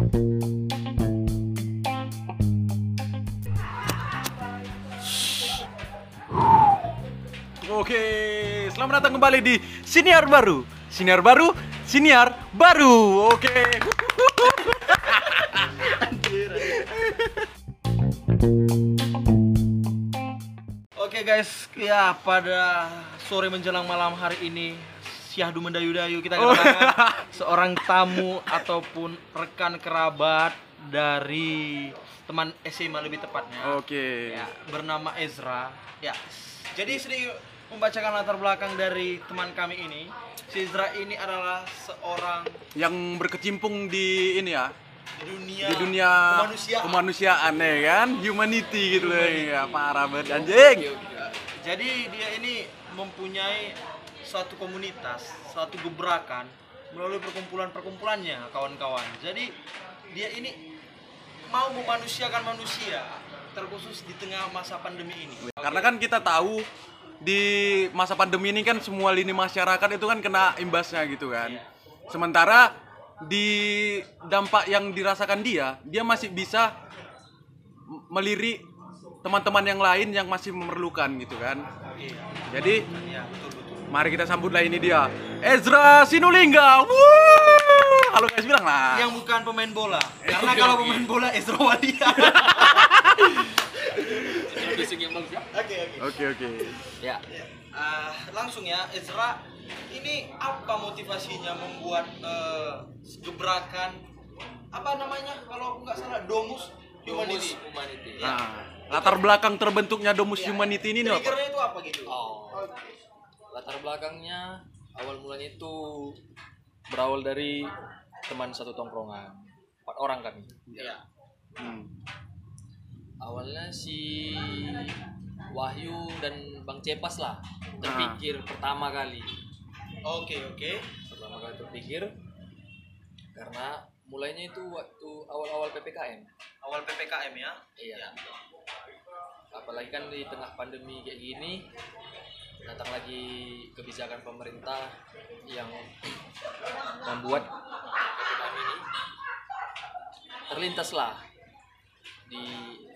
[0.00, 0.08] Oke,
[8.72, 10.64] selamat datang kembali di Siniar Baru.
[10.88, 11.52] Siniar Baru,
[11.84, 13.28] Siniar Baru.
[13.28, 13.52] Oke.
[20.96, 22.88] Oke guys, ya pada
[23.28, 24.80] sore menjelang malam hari ini
[25.40, 30.52] Syahdu mendayu-dayu kita kedatangan seorang tamu ataupun rekan kerabat
[30.92, 31.88] dari
[32.28, 33.80] teman SMA lebih tepatnya.
[33.80, 34.36] Oke.
[34.36, 35.72] Ya, bernama Ezra.
[36.04, 36.12] Ya.
[36.76, 37.40] Jadi sedikit
[37.72, 40.12] membacakan latar belakang dari teman kami ini.
[40.52, 42.44] Si Ezra ini adalah seorang
[42.76, 46.82] Yang berkecimpung di ini ya, di dunia, di dunia kemanusiaan.
[46.84, 51.00] kemanusiaan ya kan, humanity gitu loh ya, parah banget anjing.
[51.64, 53.72] Jadi dia ini mempunyai
[54.30, 56.46] suatu komunitas, suatu gebrakan
[56.94, 59.02] melalui perkumpulan-perkumpulannya kawan-kawan.
[59.18, 59.50] Jadi
[60.14, 60.78] dia ini
[61.50, 63.02] mau memanusiakan manusia
[63.50, 65.50] terkhusus di tengah masa pandemi ini.
[65.58, 66.62] Karena kan kita tahu
[67.18, 67.42] di
[67.90, 71.58] masa pandemi ini kan semua lini masyarakat itu kan kena imbasnya gitu kan.
[72.06, 72.70] Sementara
[73.26, 73.98] di
[74.30, 76.72] dampak yang dirasakan dia, dia masih bisa
[78.06, 78.62] melirik
[79.20, 81.60] teman-teman yang lain yang masih memerlukan gitu kan.
[81.98, 82.22] Iya.
[82.56, 82.74] Jadi
[83.10, 83.69] Iya, betul betul.
[83.90, 85.10] Mari kita sambutlah ini dia,
[85.42, 86.86] Ezra Sinulingga.
[86.86, 88.06] Wuh!
[88.10, 88.98] Halo guys bilang lah.
[88.98, 90.02] Yang bukan pemain bola.
[90.22, 92.08] Karena kalau pemain bola Ezra Wadia.
[95.60, 95.98] Oke oke.
[96.02, 96.48] Oke oke.
[96.98, 97.18] Ya,
[97.70, 99.46] Ah, langsung ya Ezra
[99.94, 102.72] ini apa motivasinya membuat eh,
[103.22, 103.94] gebrakan
[104.74, 106.74] apa namanya kalau aku nggak salah domus
[107.06, 108.10] humanity Domus Humanity.
[108.18, 108.26] Ya.
[108.26, 108.46] Nah,
[108.90, 111.22] latar belakang terbentuknya Domus Humanity ini nih apa?
[111.22, 112.50] triggernya itu apa gitu Oh.
[113.50, 114.62] Latar belakangnya
[114.94, 115.72] awal mulanya itu
[116.86, 117.66] berawal dari
[118.22, 119.30] teman satu tongkrongan.
[119.82, 120.42] Empat orang kami.
[120.70, 120.96] ya
[121.50, 121.82] Hmm.
[123.18, 124.30] Awalnya si
[125.50, 127.42] Wahyu dan Bang Cepas lah
[127.76, 129.18] terpikir pertama kali.
[130.00, 130.72] oke oke
[131.10, 132.02] Pertama kali terpikir
[133.34, 136.22] karena mulainya itu waktu awal-awal PPKM.
[136.62, 138.08] awal ppkm ya Iya.
[139.50, 141.52] Apalagi kan di tengah pandemi kayak gini
[142.70, 143.22] datang lagi
[143.74, 144.94] kebijakan pemerintah
[145.50, 145.66] yang
[147.02, 148.76] membuat PPKM ini
[150.46, 151.14] terlintaslah
[152.30, 152.42] di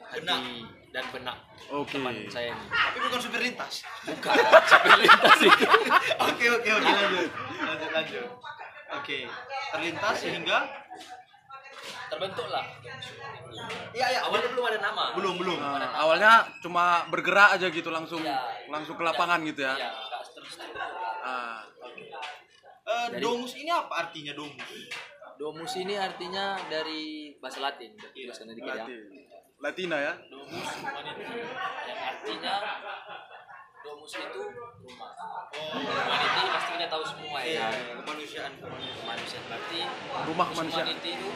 [0.07, 0.63] hati
[0.95, 1.39] dan benak
[1.75, 1.99] Oke.
[1.99, 2.67] teman saya ini.
[2.71, 4.31] tapi bukan supir lintas Bukan
[4.87, 5.67] terlintas itu.
[6.23, 8.29] oke oke oke lanjut lanjut lanjut
[8.95, 9.19] oke
[9.75, 10.59] terlintas sehingga
[12.15, 12.65] Terbentuklah.
[13.91, 15.05] iya iya Awalnya belum ada nama.
[15.13, 18.39] belum belum Nah, awalnya cuma bergerak aja gitu langsung Iya.
[18.67, 19.75] langsung ke lapangan gitu ya.
[19.75, 20.83] Iya, nggak terstruktur.
[21.21, 21.61] Ah,
[22.85, 24.61] Eh, Dari- domus ini apa artinya domus
[25.35, 28.85] Domus ini artinya dari bahasa Latin, bahasa dikit ya.
[28.85, 29.01] Latin.
[29.59, 30.13] Latina ya.
[30.23, 30.69] Domus
[31.81, 32.55] yang artinya
[33.81, 34.41] domus itu
[34.79, 35.11] rumah.
[35.51, 37.97] oh Humanity pasti kita tahu semua iya ya.
[37.97, 38.53] kemanusiaan
[39.03, 39.81] Manusia berarti
[40.25, 40.47] Rumah.
[40.53, 41.31] Humanity itu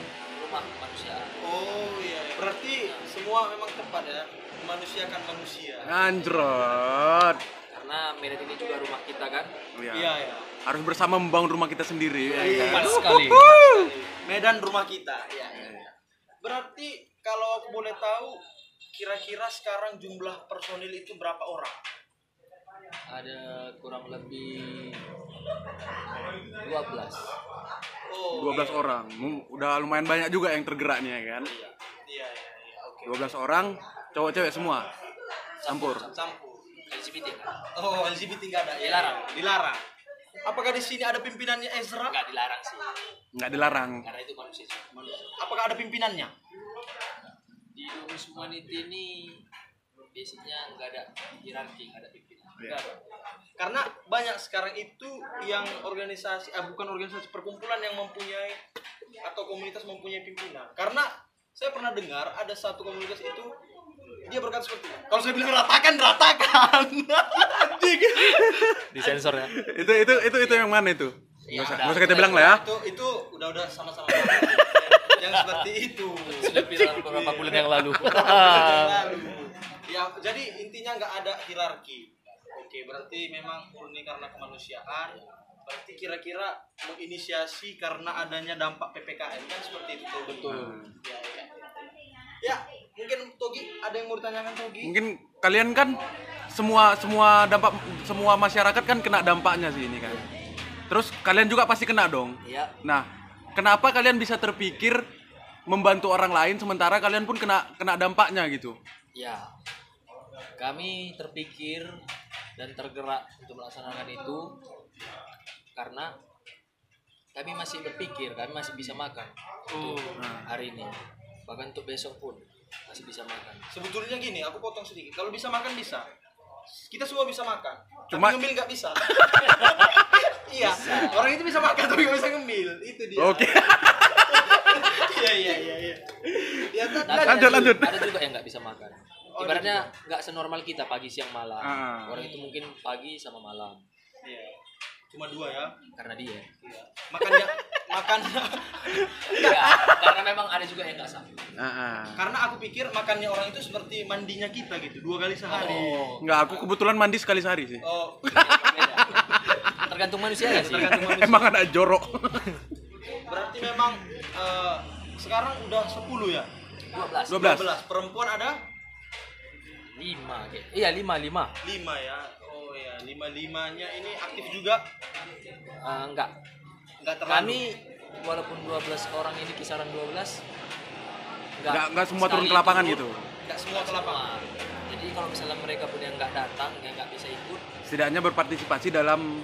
[0.49, 1.17] rumah manusia.
[1.45, 2.35] Oh iya, iya.
[2.41, 4.25] berarti semua memang tepat ya
[4.65, 5.77] memanusiakan manusia.
[5.85, 7.37] Anjrot.
[7.77, 9.45] Karena Medan ini juga rumah kita kan.
[9.77, 9.93] Iya.
[9.93, 10.35] Iya ya.
[10.65, 12.33] Harus bersama membangun rumah kita sendiri.
[12.33, 12.65] ya Iya.
[12.65, 12.81] kan?
[12.81, 13.27] Tepat sekali.
[14.25, 15.19] Medan rumah kita.
[15.29, 15.49] Iya.
[15.53, 15.91] iya.
[16.41, 16.89] Berarti
[17.21, 18.41] kalau aku boleh tahu
[18.97, 21.77] kira-kira sekarang jumlah personil itu berapa orang?
[22.89, 23.41] Ada
[23.85, 24.97] kurang lebih
[26.69, 26.79] 12.
[28.13, 28.53] Oh.
[28.53, 29.05] 12 orang.
[29.53, 31.45] Udah lumayan banyak juga yang tergerak nih ya kan.
[31.49, 31.69] Iya
[32.09, 32.81] iya iya.
[32.89, 33.19] Oke.
[33.21, 33.67] 12 orang,
[34.13, 34.85] cowok cewek semua.
[35.65, 35.97] Campur.
[36.13, 36.49] Campur.
[36.89, 37.57] LGBT kan?
[37.81, 38.75] Oh LGBT nggak ada.
[38.81, 39.17] Dilarang.
[39.37, 39.79] Dilarang.
[40.47, 42.09] Apakah di sini ada pimpinannya Ezra?
[42.09, 42.77] Nggak dilarang sih.
[43.37, 43.91] Nggak dilarang.
[44.07, 44.67] Karena itu manusia.
[44.95, 45.19] manusia.
[45.43, 46.29] Apakah ada pimpinannya?
[47.75, 49.05] Di domus humanity ini
[50.15, 51.03] biasanya nggak ada
[51.43, 52.38] hierarki, nggak ada pimpinan.
[52.59, 52.79] Ada.
[53.55, 55.09] karena banyak sekarang itu
[55.47, 58.55] yang organisasi ah, bukan organisasi perkumpulan yang mempunyai
[59.25, 61.07] atau komunitas mempunyai pimpinan karena
[61.51, 63.45] saya pernah dengar ada satu komunitas itu
[64.29, 66.85] dia berkata seperti ini kalau saya bilang ratakan ratakan
[67.63, 67.99] anjing
[68.93, 69.47] Disensor ya.
[69.75, 71.09] Itu itu itu itu yang mana itu?
[71.49, 71.81] Iya, Nggak usah, udah.
[71.81, 72.55] nggak usah kita bilang lah ya.
[72.61, 74.07] itu itu udah udah sama-sama
[75.19, 76.09] yang seperti itu
[76.45, 77.91] Sudah viral beberapa bulan yang lalu.
[77.97, 79.19] Lalu.
[79.89, 82.13] ya jadi intinya nggak ada hierarki
[82.69, 85.17] oke berarti memang murni karena kemanusiaan
[85.65, 90.19] berarti kira-kira menginisiasi karena adanya dampak ppkm kan seperti itu.
[90.29, 90.57] Betul.
[91.09, 91.45] ya, ya.
[92.45, 92.57] ya
[92.93, 95.07] mungkin Togi ada yang mau ditanyakan Togi Mungkin
[95.41, 95.97] kalian kan
[96.53, 97.73] semua semua dampak
[98.05, 100.13] semua masyarakat kan kena dampaknya sih ini kan.
[100.93, 102.37] Terus kalian juga pasti kena dong.
[102.45, 102.69] Iya.
[102.85, 103.09] Nah,
[103.57, 104.93] kenapa kalian bisa terpikir
[105.65, 108.77] membantu orang lain sementara kalian pun kena kena dampaknya gitu.
[109.17, 109.53] Ya,
[110.57, 111.85] kami terpikir
[112.59, 114.39] dan tergerak untuk melaksanakan itu
[115.79, 116.11] karena
[117.31, 119.31] kami masih berpikir, kami masih bisa makan
[119.71, 120.03] untuk
[120.43, 120.83] hari ini.
[121.47, 122.35] Bahkan untuk besok pun
[122.91, 123.55] masih bisa makan.
[123.71, 125.23] Sebetulnya gini, aku potong sedikit.
[125.23, 126.03] Kalau bisa makan bisa.
[126.91, 127.79] Kita semua bisa makan.
[128.11, 128.91] Cuma- tapi ngemil nggak bisa.
[130.59, 130.75] iya,
[131.15, 132.69] orang itu bisa makan tapi nggak bisa ngemil.
[132.83, 133.19] Itu dia.
[133.23, 133.47] Oke.
[135.19, 135.97] Iya iya iya iya.
[136.71, 137.77] Ya Tapi Lanjut, lanjut.
[137.83, 138.91] ada juga yang nggak bisa makan.
[139.39, 141.63] Oh, Ibaratnya nggak senormal kita pagi siang malam.
[141.63, 142.11] Ah.
[142.11, 143.79] Orang itu mungkin pagi sama malam
[144.27, 144.51] Iya.
[145.09, 145.65] Cuma dua ya.
[145.95, 146.43] karena dia.
[146.59, 146.83] Iya.
[147.15, 147.47] Makannya
[147.89, 148.19] makan
[149.33, 149.63] Enggak,
[150.03, 151.39] karena memang ada juga yang nggak sanggup.
[151.55, 152.01] Ah, ah.
[152.19, 155.71] karena aku pikir makannya orang itu seperti mandinya kita gitu, dua kali sehari.
[155.73, 157.81] Oh, Nggak, aku kebetulan mandi sekali sehari sih.
[157.81, 158.19] Oh.
[159.95, 160.75] Tergantung manusia ya sih.
[160.75, 161.27] tergantung manusia.
[161.27, 162.05] Emang ada jorok.
[163.31, 164.77] Berarti memang eh,
[165.17, 166.45] sekarang udah 10 ya?
[166.93, 167.33] 12.
[167.39, 167.65] 12.
[167.65, 167.91] 12.
[167.91, 168.51] Perempuan ada
[169.99, 170.07] 5
[170.49, 170.67] kayak.
[170.73, 171.43] Iya, 5, 5.
[171.65, 172.19] 5 ya.
[172.47, 174.75] Oh ya, 5-5-nya ini aktif juga
[175.79, 176.31] Eh, enggak.
[176.99, 177.35] enggak terlalu.
[177.37, 177.59] Kami
[178.21, 180.43] walaupun 12 orang ini kisaran 12
[181.59, 183.09] enggak Nggak- nggak semua turun ke lapangan turun, gitu.
[183.45, 184.39] enggak semua ke lapangan.
[184.89, 189.43] Jadi kalau misalnya mereka pun yang enggak datang, yang enggak bisa ikut, Setidaknya berpartisipasi dalam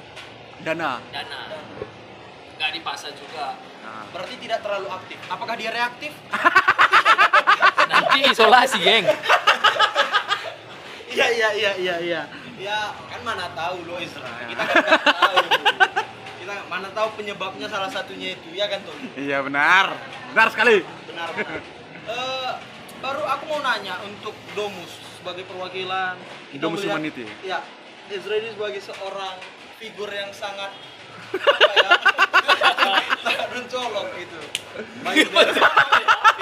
[0.60, 0.98] dana.
[1.08, 1.40] dana.
[2.52, 3.54] Enggak dipaksa juga.
[3.80, 5.18] Nah, Berarti tidak terlalu aktif.
[5.26, 6.12] Apakah dia reaktif?
[7.90, 9.06] Nanti isolasi, geng.
[11.14, 12.22] Iya iya iya iya iya.
[12.58, 14.26] Ya kan mana tahu lo Isra.
[14.26, 15.36] Kita kan nggak tahu.
[16.42, 18.94] Kita mana tahu penyebabnya salah satunya itu ya kan tuh.
[19.14, 19.94] iya benar.
[20.34, 20.82] Benar sekali.
[20.82, 21.28] Benar.
[21.32, 21.60] benar.
[22.04, 22.50] Eh,
[22.98, 26.18] baru aku mau nanya untuk Domus sebagai perwakilan
[26.52, 27.24] kita Domus melihat- Humanity.
[27.40, 27.58] Ya,
[28.10, 29.36] Ezra ini sebagai seorang
[29.78, 30.68] figur yang sangat
[31.34, 31.90] apa ya?
[33.24, 34.40] sangat mencolok gitu.
[35.04, 35.26] Baik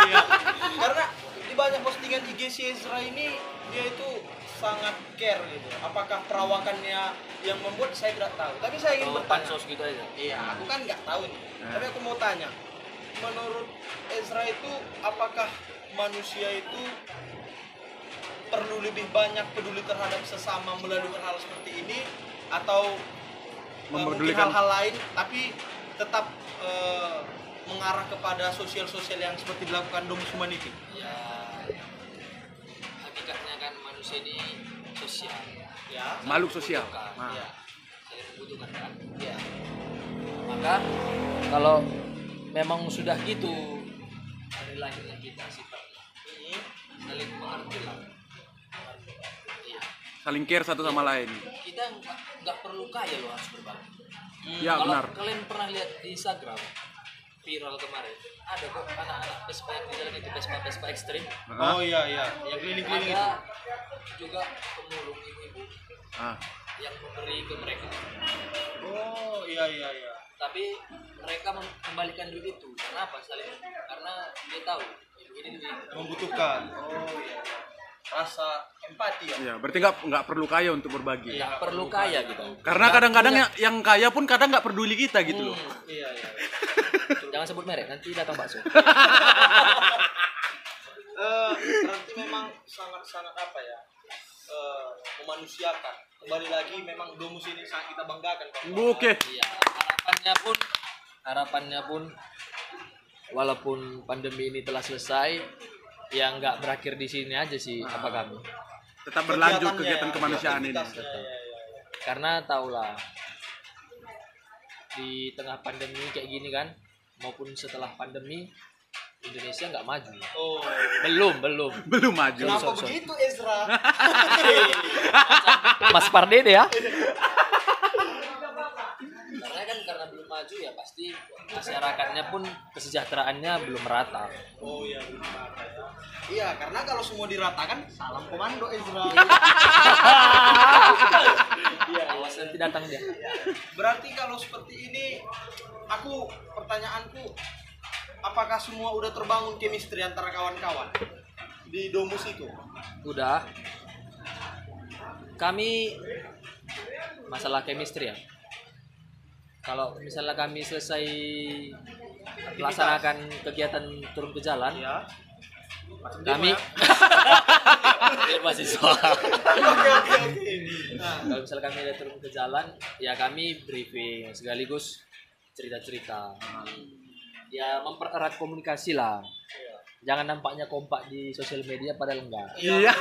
[0.03, 0.21] iya.
[0.83, 1.05] Karena
[1.47, 3.39] di banyak postingan IG si Ezra ini
[3.71, 4.09] dia itu
[4.63, 5.69] sangat care gitu.
[5.83, 7.03] Apakah perawakannya
[7.43, 8.55] yang membuat saya tidak tahu.
[8.63, 9.31] Tapi saya ingin Oh, bertanya.
[9.43, 10.05] pansos gitu aja.
[10.15, 11.41] Iya, aku kan nggak tahu nih.
[11.59, 11.71] Nah.
[11.75, 12.49] Tapi aku mau tanya,
[13.19, 13.67] menurut
[14.09, 14.71] Ezra itu
[15.03, 15.51] apakah
[15.93, 16.83] manusia itu
[18.49, 21.99] perlu lebih banyak peduli terhadap sesama melalui hal seperti ini
[22.49, 25.57] atau eh, mungkin Mempedulikan- hal-hal lain tapi
[25.97, 26.29] tetap
[26.63, 27.19] eh,
[27.65, 30.69] mengarah kepada sosial-sosial yang seperti dilakukan Domus Humanity?
[30.95, 31.42] Ya
[34.03, 34.35] manusia ini
[34.99, 35.39] sosial.
[35.87, 36.19] Ya.
[36.27, 36.83] Makhluk sosial.
[36.91, 37.39] Nah.
[37.39, 37.47] ya.
[38.03, 38.91] Saling membutuhkan kan.
[39.23, 39.37] Ya.
[40.43, 40.75] Maka
[41.55, 41.87] kalau
[42.51, 43.79] memang sudah gitu
[44.51, 46.03] dari lahirnya kita sifatnya
[46.35, 46.55] Ini
[46.99, 47.97] saling mengerti lah.
[49.71, 49.83] Iya.
[50.27, 51.31] Saling care satu sama lain.
[51.63, 51.85] Kita
[52.43, 54.03] nggak perlu kaya loh harus berbagi.
[54.67, 55.07] Ya kalau benar.
[55.15, 56.59] kalian pernah lihat di Instagram
[57.43, 61.23] viral kemarin ada kok anak-anak Vespa yang di jalan itu Vespa Vespa ekstrim?
[61.51, 63.19] Oh iya iya, yang keliling-keliling itu.
[63.19, 63.39] ada
[64.17, 64.41] juga
[64.73, 65.63] pemulung ibu-ibu
[66.15, 66.37] Ah.
[66.77, 67.87] yang memberi ke mereka
[68.85, 70.13] Oh iya iya iya.
[70.37, 70.75] tapi
[71.17, 74.13] mereka mengembalikan duit itu karena apa saling karena
[74.45, 74.83] dia tahu
[75.17, 75.49] ibu ini
[75.93, 76.61] Membutuhkan.
[76.75, 77.41] Oh iya.
[78.05, 78.45] Rasa
[78.85, 79.37] empati ya.
[79.41, 81.33] Iya, berarti nggak nggak perlu kaya untuk berbagi.
[81.33, 85.49] nggak perlu kaya gitu Karena kadang-kadang yang, yang kaya pun kadang nggak peduli kita gitu
[85.49, 85.57] loh.
[85.87, 86.29] Iya iya.
[87.33, 88.61] jangan sebut merek nanti datang bakso
[91.23, 91.53] Eh,
[91.87, 93.79] berarti memang sangat-sangat apa ya
[94.51, 94.89] eh,
[95.23, 98.47] memanusiakan kembali lagi memang domus ini sangat kita banggakan.
[98.75, 99.13] Oke.
[99.31, 100.57] iya harapannya pun
[101.23, 102.03] harapannya pun
[103.31, 105.39] walaupun pandemi ini telah selesai
[106.11, 108.39] ya nggak berakhir di sini aja sih apa kami
[109.03, 110.75] Tetap berlanjut kegiatan ya, kemanusiaan ini.
[110.75, 111.23] ya, ya, ya.
[112.07, 112.95] karena tahulah
[114.95, 116.71] di tengah pandemi kayak gini kan
[117.23, 118.51] maupun setelah pandemi
[119.23, 120.13] Indonesia nggak maju.
[120.35, 120.59] Oh.
[121.07, 121.73] Belum belum.
[121.93, 122.43] Belum maju.
[122.43, 122.91] kenapa sorry, sorry.
[122.91, 123.59] begitu Ezra?
[125.95, 126.67] Mas Pardede ya?
[129.43, 131.15] Karena kan karena belum maju ya pasti
[131.51, 132.43] masyarakatnya pun
[132.75, 134.27] kesejahteraannya belum merata.
[134.59, 135.51] Oh iya benar.
[136.31, 139.11] iya karena kalau semua diratakan salam komando Ezra
[142.63, 143.03] datang dia.
[143.75, 145.07] Berarti kalau seperti ini
[145.91, 147.35] aku pertanyaanku
[148.23, 150.95] apakah semua udah terbangun chemistry antara kawan-kawan
[151.67, 152.47] di domus itu?
[153.03, 153.43] Udah.
[155.35, 155.99] Kami
[157.27, 158.17] masalah chemistry ya.
[159.63, 161.03] Kalau misalnya kami selesai
[162.59, 165.03] melaksanakan kegiatan turun ke jalan ya
[166.23, 166.51] kami
[168.43, 168.91] mahasiswa
[169.73, 170.53] oke oke oke.
[170.99, 172.67] Nah kalau misalnya kami ada turun ke jalan
[172.99, 175.01] ya kami briefing sekaligus
[175.55, 176.35] cerita-cerita.
[177.53, 179.23] Ya mempererat komunikasi lah.
[180.03, 182.59] Jangan nampaknya kompak di sosial media padahal enggak.
[182.59, 182.93] Iya.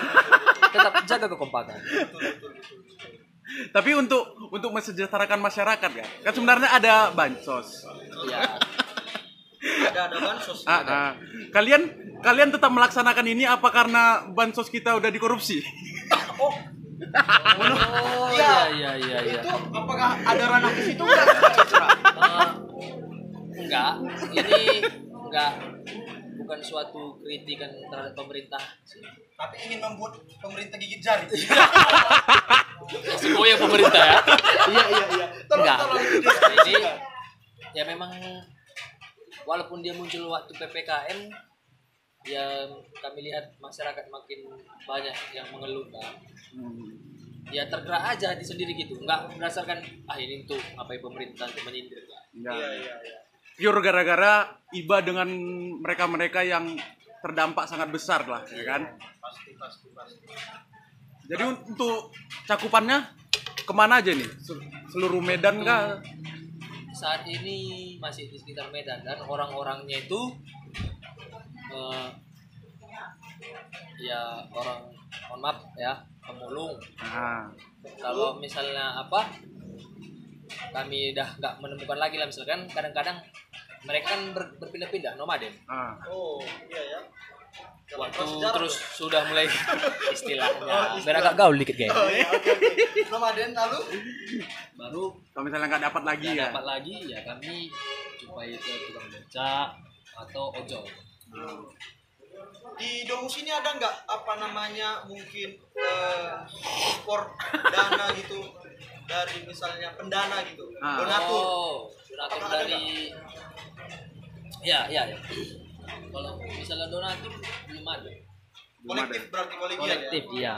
[0.72, 1.80] tetap jaga kekompakan.
[3.74, 6.06] Tapi untuk untuk mensejahterakan masyarakat ya.
[6.24, 7.84] Kan sebenarnya ada bansos.
[8.30, 8.56] ya
[9.62, 11.12] ada ada bansos Ah, ah.
[11.50, 11.82] Kalian
[12.22, 15.62] kalian tetap melaksanakan ini apa karena bansos kita udah dikorupsi?
[16.38, 16.54] oh
[18.32, 18.70] Iya.
[18.72, 21.26] iya iya iya itu apakah ada ranah ke situ enggak
[21.58, 21.88] Citra?
[21.90, 22.50] Eh,
[23.58, 23.92] enggak
[24.32, 25.52] ini enggak
[26.38, 29.02] bukan suatu kritikan terhadap pemerintah sih.
[29.34, 31.26] tapi ingin membuat pemerintah gigit jari
[33.34, 34.18] oh ya pemerintah ya
[34.70, 35.78] iya iya iya tolong Enggak.
[35.82, 36.02] tolong
[36.62, 36.74] ini
[37.74, 38.10] ya memang
[39.44, 41.20] walaupun dia muncul waktu ppkm
[42.22, 42.70] ya
[43.02, 44.40] kami lihat masyarakat makin
[44.86, 46.22] banyak yang mengeluhkan
[47.50, 51.66] ya tergerak aja di sendiri gitu nggak berdasarkan ah ini untuk apa ya pemerintah untuk
[51.66, 52.24] menyindir enggak.
[52.32, 52.52] Ya.
[52.54, 53.20] iya iya iya
[53.52, 55.28] Pure gara-gara iba dengan
[55.84, 56.74] mereka-mereka yang
[57.22, 58.82] terdampak sangat besar lah, ya kan?
[59.22, 60.26] pasti pasti pasti
[61.30, 62.10] Jadi un- untuk
[62.50, 63.06] cakupannya
[63.62, 64.26] ke mana aja nih?
[64.42, 64.58] Se-
[64.90, 66.02] Seluruh Medan kah?
[67.02, 70.22] Saat ini masih di sekitar Medan dan orang-orangnya itu
[71.74, 72.08] eh,
[74.06, 74.86] ya orang
[75.34, 76.78] mohon maaf ya pemulung.
[77.02, 77.50] Nah,
[77.98, 79.34] kalau misalnya apa
[80.70, 83.18] kami dah nggak menemukan lagi lah misalkan kadang-kadang
[83.82, 85.50] mereka kan ber- berpindah-pindah nomaden.
[85.66, 85.98] Ah.
[86.06, 86.38] oh
[86.70, 87.02] iya ya
[87.92, 88.24] waktu
[88.56, 89.04] terus tuh.
[89.04, 89.44] sudah mulai
[90.16, 90.64] istilahnya.
[90.64, 91.20] Oh, biar istilah.
[91.22, 92.70] agak gaul dikit kayak oh iya oke oke.
[93.10, 93.80] Nomaden lalu?
[94.74, 96.48] Baru Kalau misalnya nggak dapat lagi ya.
[96.48, 97.68] dapat lagi ya kami
[98.16, 99.76] jumpai ke tukang beca
[100.16, 100.84] atau ojol.
[102.74, 107.28] Di domus ini ada nggak apa namanya mungkin eh, support
[107.68, 108.40] dana gitu?
[109.04, 110.96] Dari misalnya pendana gitu Ah.
[110.98, 111.44] donatur.
[111.44, 111.76] Oh,
[112.08, 113.12] donatur Apakah ada dari
[114.62, 115.18] ya ya ya
[115.84, 117.32] kalau misalnya donatur
[117.66, 118.12] belum ada
[118.82, 119.04] Belum ada.
[119.06, 120.56] kolektif berarti kolegial kolektif ya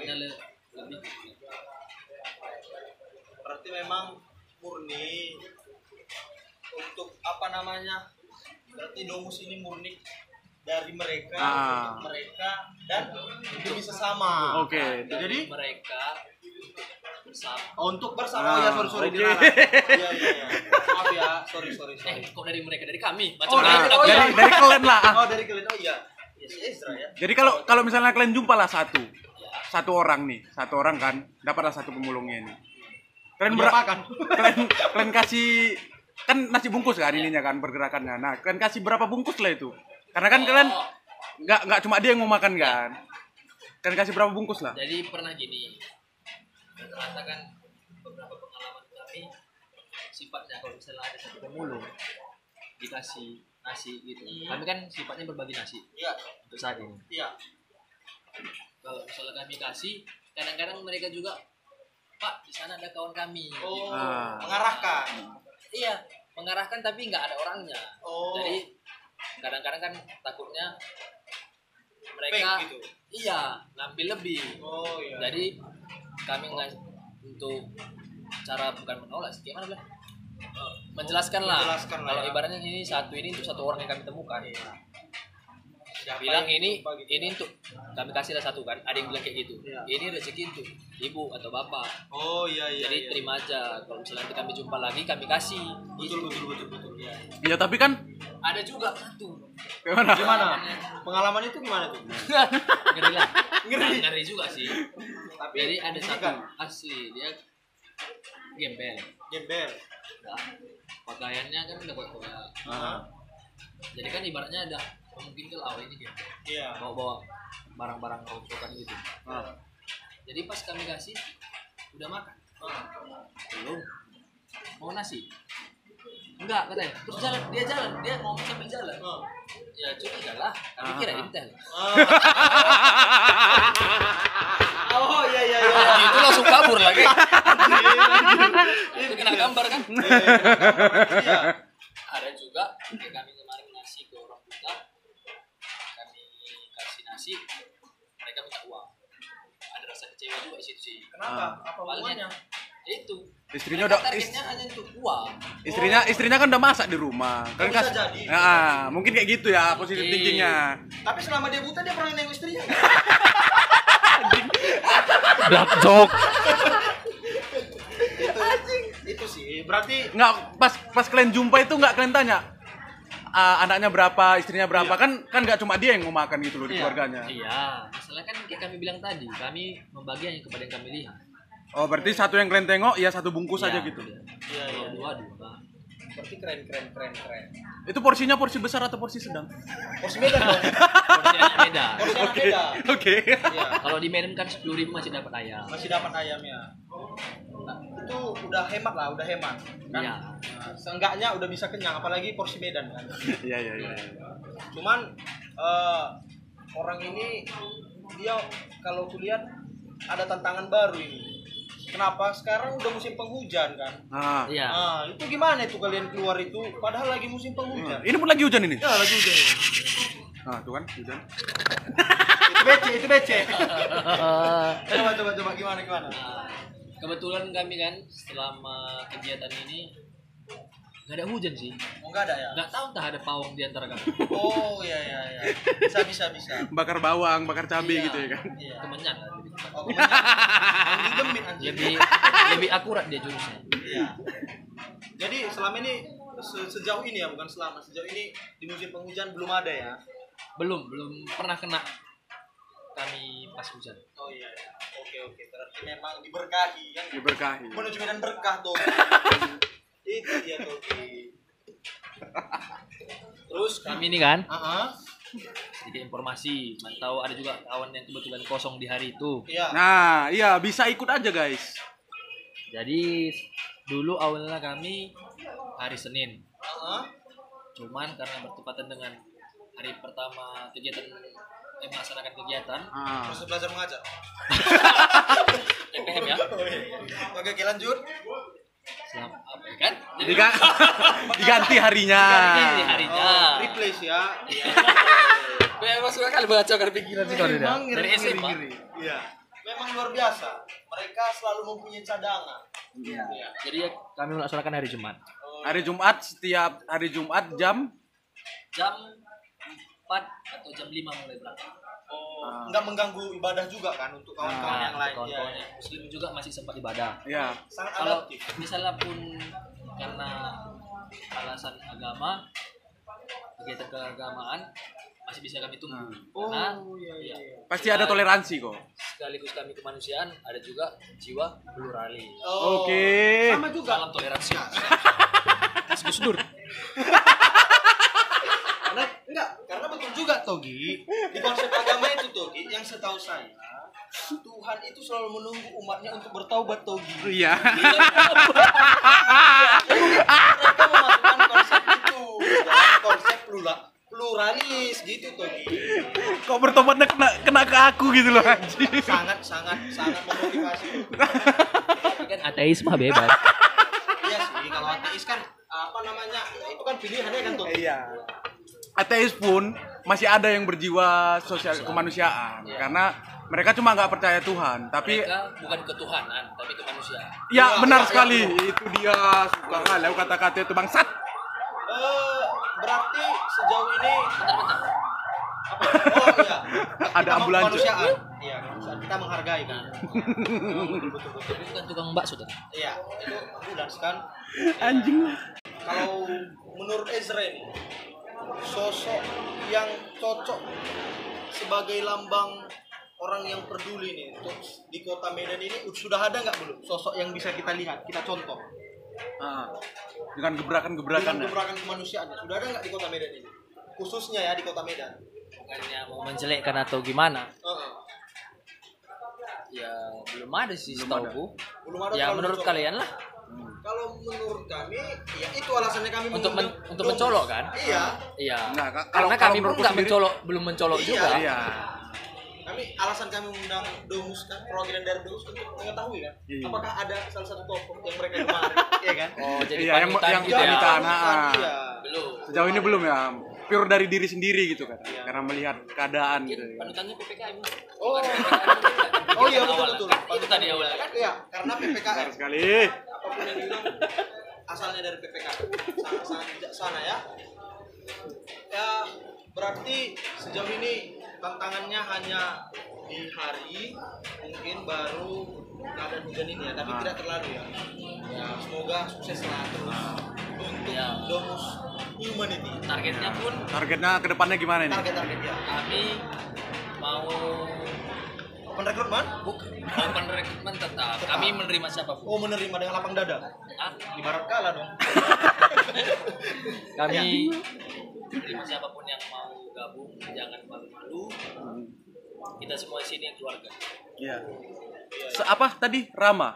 [0.00, 0.98] ya lebih
[3.40, 4.04] berarti memang
[4.58, 5.34] murni
[6.70, 8.08] untuk apa namanya
[8.70, 9.98] berarti domus ini murni
[10.60, 11.52] dari mereka Ah.
[11.90, 12.50] untuk mereka
[12.86, 13.10] dan
[13.58, 14.78] demi sesama Oke.
[14.78, 16.02] Nah, jadi mereka
[17.22, 19.42] bersama oh, untuk bersama Ah, oh ya sorry sorry dilarang.
[19.44, 20.44] iya iya iya
[20.88, 23.94] maaf ya sorry sorry eh sorry kok dari mereka dari kami Oh, macam dari- dari
[23.94, 24.34] oh, dari iya.
[24.34, 25.00] dari kalian lah.
[25.00, 25.12] ah.
[25.14, 25.94] oh dari kalian oh iya
[26.34, 28.98] ya si Ezra ya Jadi kalau kalau misalnya kalian jumpa lah satu,
[29.68, 32.54] satu orang nih, satu orang kan, dapatlah satu pemulungnya ini.
[33.36, 33.98] Kalian Dia ber- makan.
[34.38, 35.76] kalian kalian kasih
[36.20, 38.16] kan nasi bungkus kan ininya kan pergerakannya.
[38.16, 39.68] Nah, kalian kasih berapa bungkus lah itu?
[40.10, 40.86] Karena kan kalian Oh,
[41.38, 42.90] nggak nggak cuma dia yang mau makan kan.
[43.78, 44.72] Kalian kasih berapa bungkus lah?
[44.72, 45.76] jadi pernah gini
[46.94, 47.40] rata kan
[48.00, 49.22] beberapa pengalaman kami
[50.10, 51.84] sifatnya kalau misalnya ada satu pemulung
[52.80, 54.24] dikasih nasi gitu.
[54.24, 54.56] Hmm.
[54.56, 56.16] kami kan sifatnya berbagi nasi iya.
[56.48, 56.96] untuk saat ini.
[57.12, 57.28] Iya.
[58.80, 59.94] Kalau misalnya kami kasih
[60.32, 61.36] kadang-kadang mereka juga
[62.16, 63.52] pak di sana ada kawan kami.
[63.60, 64.40] Oh Ah.
[64.40, 65.28] mengarahkan.
[65.70, 65.94] Iya
[66.36, 67.80] mengarahkan tapi nggak ada orangnya.
[68.00, 68.32] Oh.
[68.40, 68.64] Jadi
[69.44, 69.94] kadang-kadang kan
[70.24, 70.66] takutnya
[72.16, 72.78] mereka Fake gitu.
[73.24, 74.40] iya ngambil lebih.
[74.64, 75.16] Oh iya.
[75.28, 75.60] Jadi
[76.28, 76.68] kami nggak
[77.24, 77.60] untuk
[78.46, 79.84] cara bukan menolak sih gimana bilang?
[80.96, 81.58] Menjelaskan lah.
[81.64, 82.28] Menjelaskan lah kalau ya.
[82.32, 84.40] ibaratnya ini satu ini untuk satu orang yang kami temukan
[86.10, 87.06] Siapa bilang ini gitu.
[87.06, 87.50] ini untuk
[87.94, 88.74] kami kasih lah satu kan.
[88.82, 89.54] Ada yang bilang kayak gitu.
[89.62, 89.80] Iya.
[89.86, 90.66] ini rezeki untuk
[90.98, 91.86] ibu atau bapak.
[92.10, 93.08] Oh iya iya jadi iya.
[93.14, 93.78] terima aja.
[93.86, 95.64] Kalau misalnya nanti kami jumpa lagi kami kasih.
[95.94, 97.14] Betul betul betul betul ya
[97.46, 97.94] Iya, tapi kan
[98.42, 99.38] ada juga satu
[99.86, 100.12] gimana?
[100.18, 100.46] gimana?
[101.06, 102.02] Pengalaman itu gimana tuh?
[102.98, 103.28] Ngeri lah.
[103.70, 103.88] Ngeri.
[104.02, 104.66] ngeri juga sih.
[105.38, 106.36] Tapi jadi ada satu kan?
[106.58, 107.30] asli dia
[108.58, 108.98] gembel.
[109.30, 109.70] Gembel?
[110.26, 110.42] Nah,
[111.06, 112.98] pakaiannya kan udah buat kayak Ah.
[113.96, 114.78] jadi kan ibaratnya ada
[115.16, 116.10] mungkin ke awal ini dia.
[116.46, 116.66] Iya.
[116.78, 117.14] Bawa bawa
[117.76, 118.94] barang-barang rongsokan gitu.
[119.24, 119.56] Ah.
[120.28, 121.16] jadi pas kami kasih
[121.96, 122.36] udah makan.
[122.60, 122.84] Ah.
[123.56, 123.80] belum.
[124.78, 125.26] Mau nasi?
[126.40, 126.92] Enggak katanya.
[127.04, 127.90] Terus jalan dia jalan.
[128.00, 128.96] Dia ngomong sambil jalan.
[129.00, 129.20] Ah.
[129.74, 130.98] ya curiga lah kami Ah.
[131.00, 131.46] kira intel.
[131.72, 131.94] Ah.
[135.00, 135.94] oh iya iya iya.
[136.08, 137.04] Itu langsung kabur lagi.
[139.00, 139.80] Itu kena gambar kan?
[139.88, 141.38] Iya.
[142.10, 144.74] Ada juga kayak kami kemarin ngasih ke orang buta
[145.94, 146.22] kami
[146.74, 147.32] kasih nasi
[148.18, 148.88] mereka minta uang
[150.20, 152.28] kecewa juga di situ sih kenapa apa hubungannya
[152.86, 153.16] itu
[153.50, 155.22] Istrinya Mereka udah is- targetnya hanya untuk uang
[155.64, 157.42] istrinya istrinya kan udah masak di rumah.
[157.50, 157.94] Kalian bisa kasih.
[157.98, 158.22] jadi.
[158.30, 160.14] Nah, mungkin kayak gitu ya positif Mungkin.
[160.14, 160.54] thinkingnya.
[161.02, 162.78] tapi selama dia buta dia pernah nengok istrinya nggak?
[165.48, 166.12] black joke
[168.20, 168.74] itu
[169.08, 172.36] itu sih berarti Nggak pas pas kalian jumpa itu nggak kalian tanya
[173.30, 176.66] ah, anaknya berapa, istrinya berapa kan kan nggak cuma dia yang mau makan gitu loh
[176.66, 176.80] di Iya.
[176.82, 177.22] keluarganya.
[177.24, 181.16] Iya, masalah kan kayak kami bilang tadi, kami membagi hanya kepada yang kami lihat.
[181.70, 184.02] Oh, berarti satu yang kalian tengok ya satu bungkus Iya, aja gitu.
[184.02, 184.18] iya.
[184.18, 184.66] Iya, iya.
[184.74, 185.50] Kalau dua dua.
[186.10, 187.44] Berarti keren, keren, keren, keren.
[187.86, 189.46] Itu porsinya porsi besar atau porsi sedang?
[190.02, 190.58] Porsi Medan dong.
[191.06, 191.86] Porsinya beda.
[192.02, 192.72] Porsi anak Medan.
[192.90, 193.16] Oke.
[193.30, 193.64] Iya.
[193.78, 195.62] Kalau di Medan kan sepuluh ribu masih dapat ayam.
[195.70, 196.74] Masih dapat ayamnya.
[197.62, 197.78] Nah,
[198.10, 198.18] itu
[198.50, 199.56] udah hemat lah, udah hemat.
[199.94, 200.02] Kan?
[200.02, 200.14] Iya.
[200.58, 203.06] Nah, seenggaknya udah bisa kenyang, apalagi porsi Medan kan.
[203.46, 203.94] Iya iya iya.
[204.74, 205.14] Cuman
[205.54, 206.06] eh,
[206.74, 207.46] orang ini
[208.18, 208.34] dia
[208.82, 209.46] kalau kulihat
[210.10, 211.30] ada tantangan baru ini.
[211.90, 212.30] Kenapa?
[212.30, 213.92] Sekarang udah musim penghujan kan.
[214.10, 214.44] Ah.
[214.50, 214.66] Iya.
[214.70, 218.02] Nah, itu gimana itu kalian keluar itu padahal lagi musim penghujan.
[218.02, 218.76] Ini pun lagi hujan ini.
[218.78, 219.36] Ya, lagi hujan.
[220.40, 221.18] Nah, tuh kan hujan.
[222.50, 223.44] itu becek, itu becek.
[224.90, 226.08] coba coba coba gimana gimana?
[227.00, 228.76] Kebetulan kami kan selama
[229.08, 229.88] kegiatan ini
[231.08, 231.72] nggak ada hujan sih.
[232.04, 232.48] Oh, enggak ada ya?
[232.54, 234.04] Nggak tahu entah ada pawang di antara kami.
[234.30, 235.40] Oh, iya iya iya.
[235.82, 236.52] Bisa bisa bisa.
[236.70, 238.04] Bakar bawang, bakar cabai Iya.
[238.06, 238.44] gitu ya kan.
[238.54, 238.74] Iya.
[238.78, 239.50] Kemenyan lah lebih.
[239.74, 239.82] Oh,
[241.18, 241.54] kemenyan.
[241.58, 241.94] Lebih
[242.54, 243.58] lebih akurat dia jurusnya.
[243.74, 244.06] Iya.
[245.18, 246.06] Jadi selama ini
[246.38, 249.92] se- sejauh ini ya bukan selama sejauh ini di musim penghujan belum ada ya.
[250.56, 251.80] Belum belum pernah kena
[252.94, 253.96] kami pas hujan.
[254.18, 254.48] Oh iya.
[254.50, 254.70] iya.
[255.00, 257.04] Oke oke berarti memang diberkahi kan.
[257.14, 257.66] Diberkahi.
[257.70, 258.76] Menuju medan berkah tuh.
[260.06, 260.78] Itu dia tuh.
[263.50, 264.86] Terus Kami ini kan Heeh.
[265.74, 269.42] sedikit informasi, mantau ada juga kawan yang kebetulan kosong di hari itu.
[269.46, 269.70] Iya.
[269.70, 271.78] Nah, iya bisa ikut aja guys.
[272.70, 273.30] Jadi
[273.86, 275.14] dulu awalnya kami
[275.78, 277.02] hari Senin, Heeh.
[277.78, 279.12] cuman karena bertepatan dengan
[279.78, 281.06] hari pertama kegiatan
[281.80, 283.24] eh, melaksanakan kegiatan Ah.
[283.26, 284.00] Terus belajar mengajar.
[285.92, 286.36] MPM ya,
[287.32, 287.98] Oke, oke lanjut.
[289.06, 289.92] selama apa ya kan?
[290.16, 290.56] Jadi Diga-
[291.38, 292.22] diganti harinya.
[292.48, 293.26] Diganti harinya.
[293.26, 294.20] Oh, replace ya.
[294.46, 294.64] Iya.
[295.80, 297.60] Memang suka kali mengacaukan pikiran sih kalau dia.
[297.60, 298.50] Memang Dari SMA.
[298.96, 299.18] Iya.
[299.62, 300.48] Memang luar biasa.
[300.64, 302.60] Mereka selalu mempunyai cadangan.
[302.96, 303.24] Iya.
[303.26, 303.48] Iya.
[303.62, 305.16] Jadi ya, kami melaksanakan hari Jumat.
[305.40, 307.92] Oh, Hari Jumat setiap hari Jumat jam
[308.70, 308.94] Jam
[310.10, 311.70] 4 atau jam 5 mulai berangkat.
[312.10, 315.14] oh, nggak mengganggu ibadah juga kan untuk kawan-kawan Nah, yang lain.
[315.24, 317.22] Iya, yang muslim juga masih sempat ibadah.
[317.24, 317.54] ya.
[317.68, 318.42] Sangat Kalau adaptif.
[318.58, 319.14] misalnya pun
[319.94, 320.28] karena
[321.32, 322.42] alasan agama,
[323.56, 324.60] kegiatan keagamaan
[325.22, 326.10] masih bisa kami tunggu.
[326.28, 327.56] Karena Oh, iya, iya, iya.
[327.64, 328.74] Pasti ada toleransi kok.
[328.98, 332.26] sekaligus kami kemanusiaan ada juga jiwa pluralis.
[332.42, 333.54] Oh, Oke.
[333.54, 333.92] Sama juga.
[333.94, 334.52] Salam toleransi.
[335.86, 336.34] Mas Gus Dur.
[338.82, 341.08] Karena enggak, karena betul juga Togi.
[341.08, 343.48] Di konsep agama itu Togi, yang setahu saya
[344.10, 347.14] Tuhan itu selalu menunggu umatnya untuk bertaubat Togi.
[347.30, 347.54] Iya.
[349.86, 352.22] Mereka memasukkan konsep itu,
[353.06, 353.74] konsep plura,
[354.10, 355.62] pluralis gitu Togi.
[356.42, 358.42] Kok bertobatnya kena kena ke aku gitu loh.
[358.98, 361.06] Sangat sangat sangat memotivasi.
[362.26, 363.30] Kan ateis mah bebas.
[364.26, 365.38] Iya sih, kalau ateis kan
[365.70, 366.42] apa namanya?
[366.66, 367.86] Itu kan pilihannya kan Togi.
[367.86, 368.10] Iya.
[368.98, 369.78] Ateis pun
[370.10, 373.14] masih ada yang berjiwa sosial kemanusiaan karena
[373.46, 377.30] mereka cuma nggak percaya Tuhan, tapi Mereka bukan ketuhanan, tapi kemanusiaan.
[377.50, 378.62] ya Iya, benar iya, sekali iya.
[378.64, 379.14] itu dia
[379.50, 381.02] suka kali aku kata-kata itu bangsat.
[381.02, 382.42] Eh,
[382.78, 384.78] berarti sejauh ini Bentar-bentar.
[384.78, 385.86] apa?
[386.10, 386.58] Oh iya.
[387.18, 387.62] Ada ambulans.
[387.66, 388.10] kemanusiaan.
[388.38, 388.56] Iya,
[389.02, 389.82] kita menghargai kan.
[390.94, 391.30] betul betul.
[391.42, 392.54] Tapi bukan tukang bakso tadi.
[392.72, 394.16] Iya, itu ambulans kan.
[394.78, 395.38] Anjing lah.
[395.82, 396.22] Kalau
[396.72, 397.66] menurut Ezra ini
[398.64, 399.22] sosok
[399.70, 400.60] yang cocok
[401.50, 402.64] sebagai lambang
[403.20, 404.56] orang yang peduli nih untuk
[404.88, 405.84] di kota Medan ini.
[405.92, 408.56] Sudah ada nggak belum sosok yang bisa kita lihat kita contoh?
[409.40, 409.68] Ah,
[410.32, 413.48] dengan gebrakan-gebrakan dengan gebrakan kemanusiaan sudah ada nggak di kota Medan ini?
[414.00, 415.12] Khususnya ya di kota Medan.
[415.50, 417.44] Bukannya mau menjelekkan atau gimana?
[417.46, 417.92] Heeh.
[419.70, 419.92] Ya
[420.34, 421.44] belum ada sih Belum setahu
[421.86, 423.06] belum ada Ya menurut kalian lah.
[423.80, 425.00] Kalau menurut kami
[425.32, 427.16] ya itu alasannya kami Untuk men- untuk Domus.
[427.16, 427.64] mencolok kan?
[427.74, 428.04] iya
[428.36, 428.58] Iya.
[428.72, 431.06] Nah, ka- Karena kalau- kami kalau pun menurutku nggak mencolok, belum mencolok Iya.
[431.06, 431.28] juga.
[431.36, 431.56] Iya.
[432.62, 436.62] kami alasan kami mengundang Domus kan perwakilan dari Domus untuk mengetahui kan Iya.
[436.62, 440.42] apakah ada salah satu tokoh yang mereka gemari iya kan Oh jadi Iya, yang- yang
[440.44, 440.60] gitu ya?
[440.62, 441.00] panutan.
[441.00, 441.52] Panutan, ah.
[441.52, 441.72] iya.
[442.00, 442.30] Belum.
[442.42, 443.18] Sejauh ini belum ya.
[443.70, 444.98] Pure dari diri sendiri gitu kan.
[445.00, 445.22] Iya.
[445.24, 446.58] Karena melihat keadaan gitu.
[446.60, 446.76] Ya.
[446.76, 447.56] panutannya PPKM.
[447.96, 448.18] Oh.
[449.32, 449.90] Oh iya betul Awal.
[449.94, 450.08] betul.
[450.10, 451.08] Kan Itu tadi awalnya kan.
[451.12, 452.60] Iya, karena PPKM Benar sekali.
[452.90, 453.84] apa pun yang dibilang
[454.66, 455.56] asalnya dari PPKM.
[455.96, 457.16] Sangat sangat bijaksana ya.
[458.68, 458.88] Ya
[459.50, 459.98] berarti
[460.36, 460.94] sejauh ini
[461.38, 462.42] tantangannya hanya
[463.06, 463.94] di hari
[464.40, 465.34] mungkin baru
[465.80, 466.98] keadaan hujan ini ya, tapi Ah.
[467.00, 467.64] tidak terlalu ya.
[468.30, 470.00] Ya semoga sukses lah terus
[470.62, 471.06] untuk Ya.
[471.24, 471.64] Domus
[472.16, 472.70] humanity.
[472.82, 474.92] targetnya pun Targetnya ke depannya gimana ini?
[474.92, 475.54] Target-target dia.
[475.58, 476.00] kami
[476.98, 477.22] mau
[478.62, 479.26] Open recruitment?
[479.42, 483.36] buk open rekrutmen tetap kami menerima siapa pun Oh menerima dengan lapang dada.
[483.76, 484.88] Ah, Ibarat kalah dong.
[486.96, 487.50] kami
[488.30, 491.28] menerima siapa pun yang mau gabung jangan malu-malu
[492.56, 493.68] kita semua di sini keluarga
[494.14, 494.36] Iya.
[495.30, 496.06] Se- apa tadi?
[496.12, 496.54] Rama.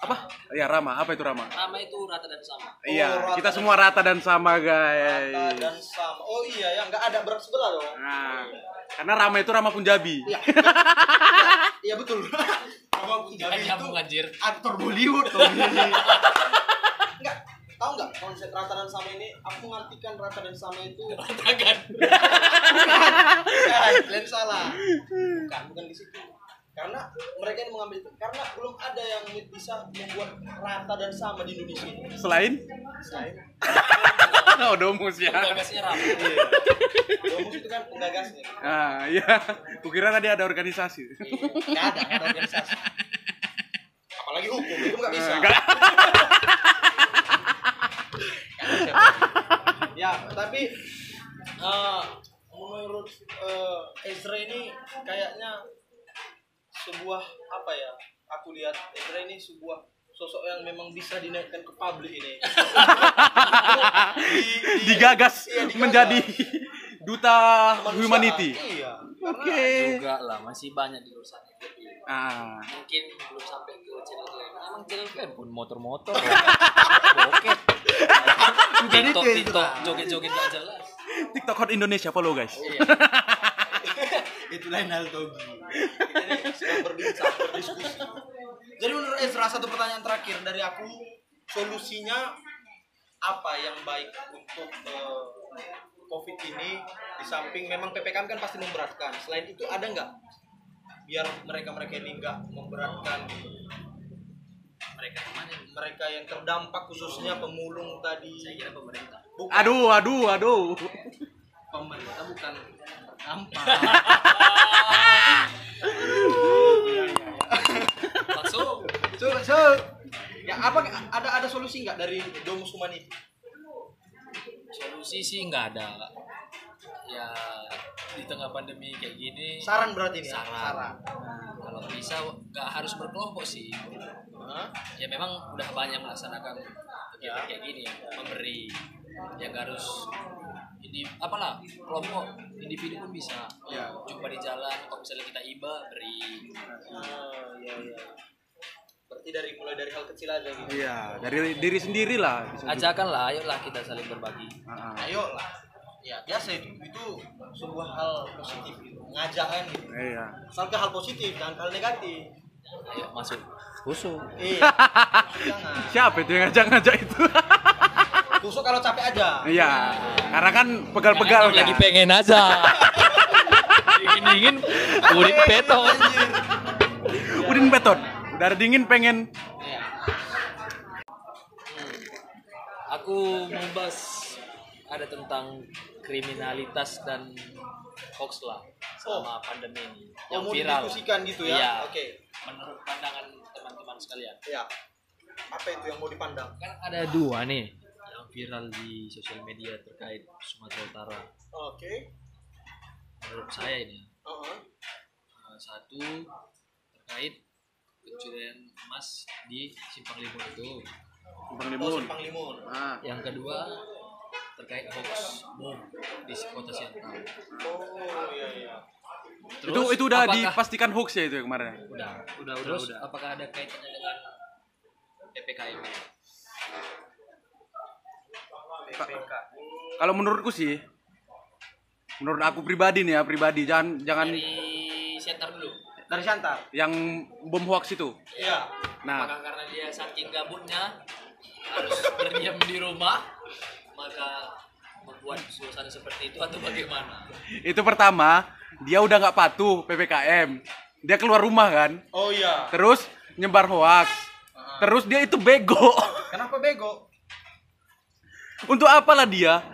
[0.00, 0.16] Apa?
[0.50, 0.96] Ya Rama.
[0.96, 1.44] Apa itu Rama?
[1.44, 5.56] Rama itu rata dan sama iya, rata kita dan- semua rata dan sama, Rata guys.
[5.56, 6.22] dan sama.
[6.22, 7.84] Oh iya ya, nggak ada berat sebelah dong.
[7.98, 8.48] Nah,
[8.90, 10.16] karena Rama itu Rama Punjabi.
[10.24, 10.40] Iya.
[11.80, 12.20] Iya betul.
[12.92, 15.40] Sama Punjabi Jangan itu anjir aktor Bollywood tuh.
[17.16, 17.36] Enggak,
[17.74, 19.32] tahu nggak konsep rata dan sama ini?
[19.40, 22.12] Aku mengartikan rata dan sama itu ratakan bukan,
[24.04, 24.76] kalian salah.
[24.76, 26.20] Bukan, bukan di situ.
[26.80, 27.00] Karena
[27.36, 30.30] mereka ini mengambil itu karena belum ada yang bisa membuat
[30.64, 32.08] rata dan sama di Indonesia ini.
[32.16, 32.52] Selain
[33.04, 33.36] Selain
[34.72, 35.28] Odomus ya.
[35.28, 36.44] gagasnya Rama Iya.
[37.20, 38.44] Domus itu kan penggagasnya.
[38.60, 39.24] Ah, iya.
[39.84, 41.04] Kukira tadi ada organisasi.
[41.68, 42.74] Nggak ada, nggak ada organisasi.
[44.20, 45.30] Apalagi hukum, itu nggak bisa.
[45.36, 45.56] Enggak.
[50.00, 50.60] ya, tapi
[51.60, 52.02] eh,
[52.52, 53.08] menurut
[53.40, 53.80] eh,
[54.12, 54.72] Ezra ini
[55.04, 55.50] kayaknya
[56.82, 57.90] sebuah apa ya?
[58.32, 62.38] Aku lihat Ezra ini sebuah sosok yang memang bisa dinaikkan ke publik ini.
[62.38, 62.44] Di-
[64.78, 65.76] di- Digagas Iya, digagas.
[65.76, 66.18] menjadi
[67.00, 67.36] duta
[67.74, 67.96] Kemanusiaan.
[67.98, 68.50] humanity.
[68.54, 68.92] Iya.
[69.20, 69.60] Oke.
[69.94, 71.44] juga lah masih banyak di luar sana
[72.02, 72.56] Ah.
[72.64, 76.16] mungkin belum sampai ke channel kalian emang channel kalian pun motor-motor
[77.30, 77.52] itu
[78.90, 80.84] tiktok tiktok joget-joget gak jelas
[81.30, 82.56] TikTok Hot Indonesia follow guys.
[82.56, 82.80] iya
[84.50, 87.86] itu lain hal Togi ini sedang berbincang berdiskusi
[88.80, 90.88] jadi menurut Ezra satu pertanyaan terakhir dari aku
[91.52, 92.32] solusinya
[93.20, 95.20] apa yang baik untuk eh,
[96.08, 96.80] covid ini?
[97.20, 99.12] Di samping memang ppkm kan pasti memberatkan.
[99.20, 100.10] Selain itu ada nggak?
[101.04, 103.28] Biar mereka mereka ini nggak memberatkan.
[103.28, 103.60] Gitu
[105.00, 105.20] mereka
[105.76, 108.32] mereka yang terdampak khususnya pemulung tadi.
[108.40, 109.20] Saya kira pemerintah.
[109.36, 109.52] Bukan.
[109.52, 110.64] Aduh, aduh, aduh.
[111.72, 112.54] pemerintah bukan
[113.20, 113.64] terdampak
[118.40, 118.80] langsung.
[119.20, 119.56] So, so
[120.48, 120.80] ya apa
[121.12, 123.12] ada ada solusi nggak dari Domus Humanity
[124.70, 126.08] solusi sih nggak ada.
[127.10, 127.28] Ya
[128.16, 130.40] di tengah pandemi kayak gini saran berarti nih ya?
[130.40, 130.94] saran.
[131.60, 133.68] Kalau bisa nggak harus berkelompok sih.
[134.40, 134.66] Hah?
[134.98, 136.58] ya memang udah banyak melaksanakan
[137.14, 137.82] kegiatan kayak gini
[138.16, 138.60] memberi.
[139.36, 140.08] Ya nggak harus
[140.82, 142.24] ini apalah kelompok
[142.56, 143.92] individu pun bisa Ya.
[144.02, 146.16] jumpa di jalan kalau misalnya kita iba beri
[146.90, 147.98] Ah, iya iya.
[149.06, 150.70] Berarti dari mulai dari hal kecil aja gitu.
[150.72, 152.46] Iya, dari diri sendiri lah.
[152.64, 155.04] ajakan lah ayolah kita saling berbagi Ah, ah.
[155.04, 155.48] Ayo lah.
[156.00, 157.04] Ya biasa itu itu
[157.52, 159.00] sebuah hal positif gitu.
[159.06, 159.84] Ngajak kan gitu.
[159.90, 160.24] Iya.
[160.46, 162.22] Asal ke hal positif jangan hal negatif.
[162.86, 163.40] ayo masuk
[163.82, 164.60] khusus Iya.
[165.48, 165.74] Jangan.
[165.88, 167.18] Siapa itu yang ngajak-ngajak itu?
[168.40, 169.44] Tusuk kalau capek aja.
[169.44, 169.70] Iya,
[170.32, 171.56] karena kan pegal-pegal kan.
[171.60, 172.40] lagi pengen aja
[174.00, 174.56] dingin dingin
[175.12, 175.94] kulit beton.
[177.44, 177.98] Udin beton.
[178.32, 179.28] Udara dingin pengen
[179.60, 179.80] Iya.
[182.90, 183.98] aku membahas
[184.88, 185.60] ada tentang
[186.00, 187.30] kriminalitas dan
[188.16, 188.64] hoax lah
[188.96, 191.56] selama pandemi ini Oh, yang viral didiskusikan gitu ya.
[191.60, 191.72] Iya.
[191.84, 192.04] Oke.
[192.48, 194.64] menurut pandangan teman-teman sekalian Iya.
[195.52, 196.50] Apa itu yang mau dipandang?
[196.56, 197.68] kan ada dua nih
[198.30, 201.18] viral di sosial media terkait Sumatera Utara
[201.52, 202.14] Oke.
[203.20, 204.56] menurut saya ini Heeh.
[205.28, 206.00] eh, satu
[206.94, 207.42] terkait
[208.00, 209.06] pencurian emas
[209.44, 210.68] di Simpang Limun itu
[211.50, 212.00] Bang Oh, Limun.
[212.00, 212.56] simpang limun.
[212.64, 213.66] Ah, yang kedua
[214.56, 215.74] terkait hoax bom
[216.24, 217.10] di kota Siantar
[217.60, 217.82] Oh,
[218.30, 218.74] iya iya.
[219.50, 221.74] itu itu udah apakah- dipastikan hoax ya itu yang kemarin.
[221.88, 224.16] udah udah udah Terus, apakah ada kaitannya dengan
[225.32, 225.80] ppkm
[228.92, 229.32] PPK.
[229.96, 230.78] Kalau menurutku sih,
[232.18, 234.44] menurut aku pribadi nih ya pribadi jangan jangan dari
[235.16, 235.70] Siantar dulu
[236.10, 236.56] Dari Shantar.
[236.72, 236.90] yang
[237.46, 238.10] bom hoax itu.
[238.34, 238.66] Iya.
[239.04, 240.98] Nah, apakah karena dia saking gabutnya
[241.70, 243.22] harus berdiam di rumah
[243.94, 244.28] maka
[245.04, 247.28] membuat suasana seperti itu atau bagaimana
[247.62, 248.48] itu pertama
[248.82, 250.58] dia udah nggak patuh ppkm.
[251.00, 252.68] Dia keluar rumah kan, Oh iya.
[252.68, 253.04] terus
[253.36, 254.08] nyebar hoax.
[254.80, 255.96] Terus dia itu bego.
[256.32, 257.08] Kenapa bego?
[258.66, 259.64] Untuk apalah dia?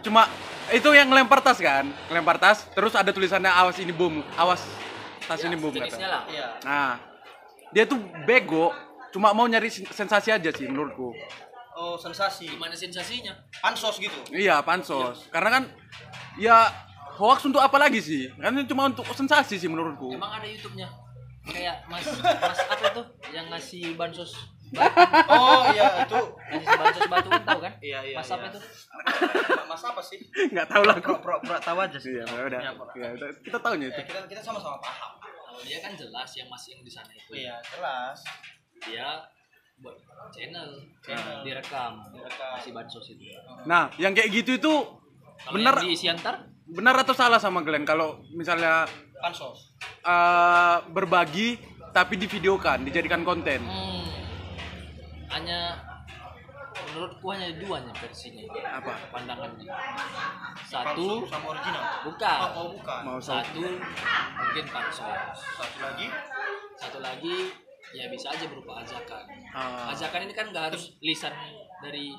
[0.00, 0.24] Cuma
[0.70, 2.64] itu yang lempar tas kan, lempar tas.
[2.70, 4.62] Terus ada tulisannya awas ini bom, awas
[5.22, 5.96] tas ini bom kata.
[6.00, 6.46] lah Iya.
[6.62, 6.92] Nah,
[7.70, 8.72] dia tuh bego,
[9.10, 11.12] cuma mau nyari sen- sensasi aja sih menurutku.
[11.72, 15.24] oh sensasi gimana sensasinya pansos gitu Iya, pansos.
[15.28, 15.62] Karena kan
[16.36, 16.68] ya
[17.16, 18.28] hoax untuk apa lagi sih?
[18.36, 20.12] Kan cuma untuk sensasi sih menurutku.
[20.12, 20.92] emang ada YouTube-nya
[21.42, 22.04] kayak mas
[22.44, 24.36] mas apa itu yang ngasih bansos
[25.26, 26.18] oh iya itu
[26.70, 28.50] bansos batu kan tahu kan Iya, iya, mas apa iya.
[28.50, 28.58] itu
[29.66, 31.12] mas apa sih Enggak tahu lah aku.
[31.18, 32.60] pura pura tahu aja sih Iya, udah.
[32.60, 33.28] Ya, pura- Ya, udah.
[33.40, 33.98] kita tahunya itu.
[33.98, 37.30] Ya, kita kita sama-sama paham kalau dia kan jelas yang masih yang di sana itu
[37.32, 38.18] iya jelas
[38.80, 39.08] dia
[39.76, 39.96] buat
[40.30, 41.40] channel Channel.
[41.42, 42.48] direkam Direkam.
[42.54, 43.24] ngasih bansos itu
[43.64, 44.72] Nah, yang kayak gitu itu
[45.40, 51.58] kalau benar yang di Siantar benar atau salah sama Glenn kalau misalnya pansos eh, berbagi
[51.90, 53.58] tapi divideokan, dijadikan konten.
[53.58, 53.89] hmm,
[55.30, 55.78] hanya
[56.70, 58.42] menurutku hanya dua nya versinya.
[58.78, 58.92] Apa?
[59.10, 59.66] pandangannya.
[60.62, 61.26] Satu.
[61.26, 61.82] Sama original?
[62.06, 62.38] Bukan.
[62.40, 63.00] Oh, oh bukan.
[63.02, 63.62] Mau sa- satu
[64.36, 66.06] mungkin pansos satu lagi?
[66.78, 67.36] Satu lagi
[67.90, 69.24] ya bisa aja berupa ajakan.
[69.50, 69.90] Ah.
[69.90, 71.34] ajakan ini kan nggak harus lisan
[71.82, 72.14] dari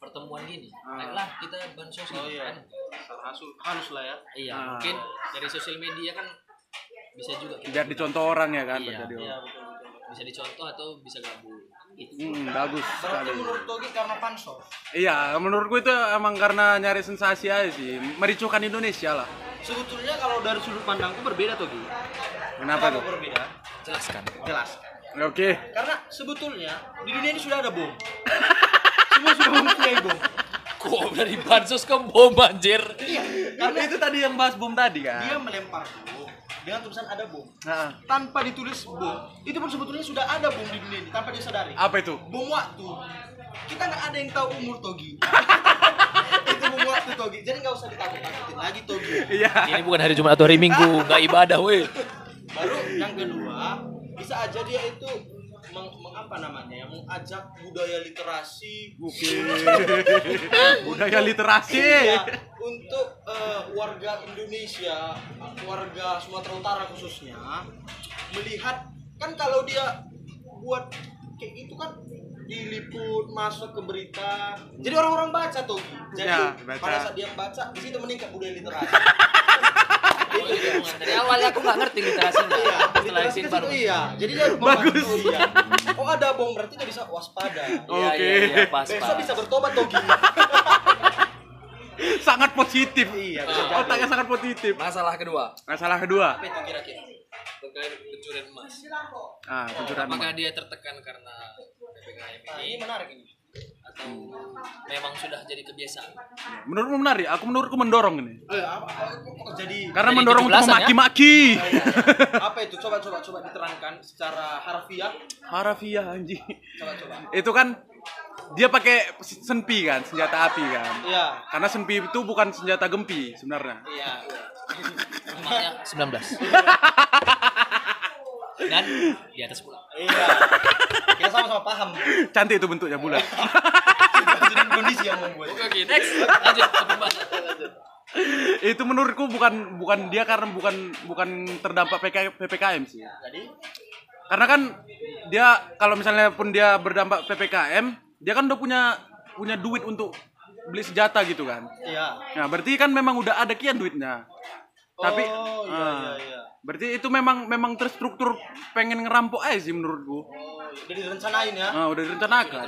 [0.00, 1.04] pertemuan gini Ah.
[1.04, 2.48] ayolah kita bansos oh gitu iya.
[2.48, 2.56] kan?
[3.20, 4.16] Halus halus lah ya.
[4.34, 4.64] Iya Ah.
[4.74, 4.96] mungkin
[5.30, 6.24] dari sosial media kan
[7.12, 9.04] bisa juga kita Biar dicontoh orang ya kan, Iya.
[9.04, 10.00] iya betul betul.
[10.10, 11.59] Bisa dicontoh atau bisa gabung
[11.92, 13.30] itu Hmm, bagus berarti sekali.
[13.36, 19.14] menurut Togi karena pansos Iya, menurutku itu emang karena nyari sensasi aja sih, mericuhkan Indonesia
[19.14, 19.28] lah.
[19.60, 21.80] sebetulnya kalau dari sudut pandangku berbeda Togi
[22.56, 23.02] Kenapa tuh?
[23.02, 23.42] berbeda?
[23.82, 24.22] Jelaskan.
[24.42, 24.70] Jelas
[25.20, 25.58] Oke.
[25.70, 27.88] karena sebetulnya di dunia ini sudah ada bom.
[29.12, 30.18] Semua sudah mempunyai bom.
[30.80, 32.80] Kok dari bansos ke bom anjir?
[32.96, 33.20] Iya
[33.54, 35.20] Karena itu tadi yang bahas bom tadi kan.
[35.20, 36.19] dia melempar bom
[36.64, 37.46] dengan tulisan ada bom.
[37.64, 41.42] Nah, tanpa ditulis bom itu pun sebetulnya sudah ada bom di dunia ini tanpa dia
[41.42, 42.14] sadari apa itu?
[42.28, 42.86] bom waktu.
[43.66, 45.18] Kita nggak ada yang tahu umur Togi.
[46.54, 47.38] Itu bom waktu Togi.
[47.42, 49.14] Jadi nggak usah ditakut-takutin lagi Togi.
[49.42, 49.50] Iya.
[49.74, 51.02] ini bukan hari Jumat atau hari Minggu.
[51.02, 51.82] Nggak ibadah weh.
[52.54, 53.82] Baru yang kedua
[54.14, 55.10] bisa aja dia itu
[56.30, 58.94] apa namanya ya mengajak budaya literasi.
[60.86, 61.74] Budaya literasi.
[61.74, 62.22] Iya,
[62.54, 65.10] untuk eh, warga Indonesia
[65.66, 67.34] warga Sumatera Utara khususnya
[68.30, 68.86] melihat
[69.18, 70.06] kan kalau dia
[70.62, 70.86] buat
[71.34, 71.98] kayak gitu kan
[72.46, 75.82] diliput masuk ke berita jadi orang-orang baca tuh
[76.14, 76.78] jadi Ya, baca.
[76.78, 78.86] pada saat dia baca di situ meningkat budaya literasi.
[80.30, 82.78] dari awal aku nggak ngerti literasinya iya
[83.30, 85.06] setelah baru iya jadi dia Bagus.
[85.20, 85.40] iya.
[85.98, 88.30] oh ada bom berarti dia bisa waspada Iya, Oke.
[88.46, 89.86] iya, besok bisa bertobat tuh
[92.20, 93.06] sangat positif.
[93.12, 93.44] Iya.
[93.76, 94.72] Otaknya sangat positif.
[94.72, 96.36] masalah kedua Masalah kedua.
[96.36, 97.02] apa itu kira-kira
[97.60, 98.72] terkait pencurian emas
[99.44, 100.38] Ah, pencurian apakah emas.
[100.38, 101.34] dia tertekan karena
[102.00, 103.24] ppkm nah, ini ini menarik ini
[103.82, 104.06] atau
[104.86, 106.10] memang sudah jadi kebiasaan
[106.64, 107.26] Menurutmu menarik?
[107.28, 108.34] Aku menurutku mendorong ini.
[108.46, 108.88] eh, apa,
[109.54, 110.74] jadi Karena Dari mendorong untuk 17-an ya?
[110.78, 111.36] memaki-maki.
[112.48, 115.12] apa itu coba coba coba diterangkan secara harfiah
[115.42, 116.42] Harafiah anjing.
[116.76, 117.74] coba coba Itu kan
[118.52, 120.92] dia pakai senpi kan, senjata api kan.
[121.04, 123.82] iya Karena senpi itu bukan senjata gempi sebenarnya.
[123.86, 124.12] iya
[125.32, 126.40] Nomornya 19
[128.68, 128.84] dan
[129.32, 129.80] di atas pula.
[129.96, 130.26] Iya.
[131.16, 131.88] Kita sama-sama paham.
[132.34, 133.24] Cantik itu bentuknya bulat.
[134.50, 135.54] jadi kondisi yang membuat.
[135.54, 136.10] Oke oke next.
[136.26, 137.42] Lanjut ke pembahasan
[138.60, 143.06] itu menurutku bukan bukan dia karena bukan bukan terdampak PK, PPKM sih.
[143.06, 143.46] jadi?
[144.26, 144.60] Karena kan
[145.30, 145.46] dia
[145.78, 148.80] kalau misalnya pun dia berdampak PPKM, dia kan udah punya
[149.38, 150.14] punya duit untuk
[150.70, 151.70] beli senjata gitu kan.
[151.86, 152.18] iya.
[152.36, 154.26] Nah, berarti kan memang udah ada kian duitnya.
[155.00, 158.36] Tapi oh iya ah, iya iya berarti itu memang memang terstruktur
[158.70, 160.22] pengen ngerampok aja sih menurutku.
[160.22, 162.66] oh udah direncanain ya Nah, udah direncanakan.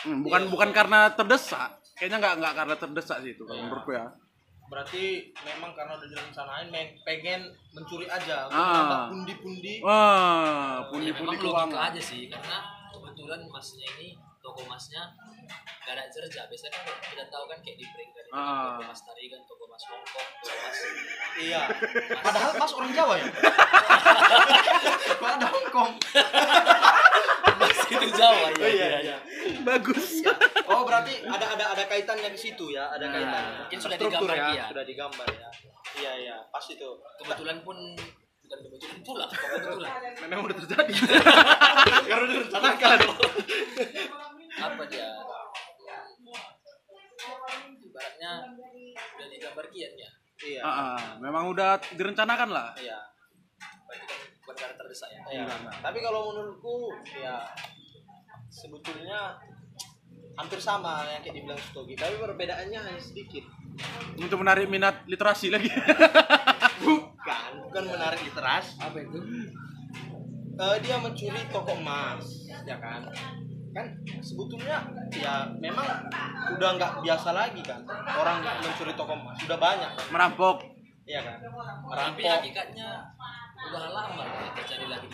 [0.00, 1.70] Hmm, bukan bukan karena terdesak.
[1.94, 4.06] Kayaknya nggak nggak karena terdesak sih itu kalau menurutku ya.
[4.68, 5.04] berarti
[5.40, 6.68] memang karena udah direncanain
[7.00, 7.40] pengen
[7.72, 9.08] mencuri aja Ah.
[9.08, 9.96] pundi-pundi Wah,
[10.84, 11.88] ya, pundi-pundi memang logika keuangan.
[11.88, 12.56] aja sih karena
[12.90, 14.08] kebetulan masnya ini
[14.48, 15.04] toko masnya
[15.78, 18.72] gak ada kerja biasanya kan kita tahu kan kayak di break dari Ah.
[18.72, 20.78] toko mas tarigan toko mas hongkong toko mas
[21.38, 21.60] iya.
[22.18, 23.26] Padahal mas orang Jawa ya?
[25.28, 25.92] Ada Hongkong.
[27.54, 29.16] Mas itu Jawa ya Oh, iya iya
[29.60, 30.24] Bagus.
[30.64, 33.52] oh berarti ada ada ada kaitannya ke situ ya ada Nah, kaitannya.
[33.62, 34.64] mungkin sudah digambar ya dia.
[34.66, 35.48] sudah digambar ya.
[35.94, 36.36] Iya iya.
[36.48, 36.88] Pas itu.
[37.18, 37.76] Kebetulan pun
[38.40, 39.92] bukan kebetulan pula kebetulan.
[40.24, 40.92] Memang udah terjadi.
[42.08, 42.98] Karena udah direncanakan
[44.58, 45.08] apa dia
[47.78, 48.30] ibaratnya
[48.88, 52.68] udah digambar kian ya iya Ah, ah, memang udah direncanakan lah.
[52.78, 52.98] iya
[53.88, 53.98] kan
[54.38, 55.44] bukan karena terdesak ya Iya.
[55.80, 56.76] Tapi kalau menurutku
[57.14, 57.42] ya
[58.48, 59.34] sebetulnya
[60.34, 63.42] hampir sama yang kayak dibilang Stogi, tapi perbedaannya hanya sedikit.
[64.14, 65.66] Untuk menarik minat literasi lagi.
[66.78, 68.78] Bukan, bukan menarik literas.
[68.78, 69.18] apa itu
[70.54, 72.24] Eh, dia mencuri toko emas,
[72.64, 73.04] ya kan?
[73.76, 73.86] Kan
[74.24, 74.80] sebetulnya
[75.12, 75.86] ya memang
[76.56, 77.80] udah nggak biasa lagi kan.
[78.16, 79.90] Orang mencuri toko emas sudah banyak.
[79.94, 80.56] Kan merampok.
[81.08, 81.36] Iya kan?
[81.40, 82.28] Tapi merampok.
[82.40, 82.88] hakikatnya
[83.58, 85.06] udah lama kalau terjadi lagi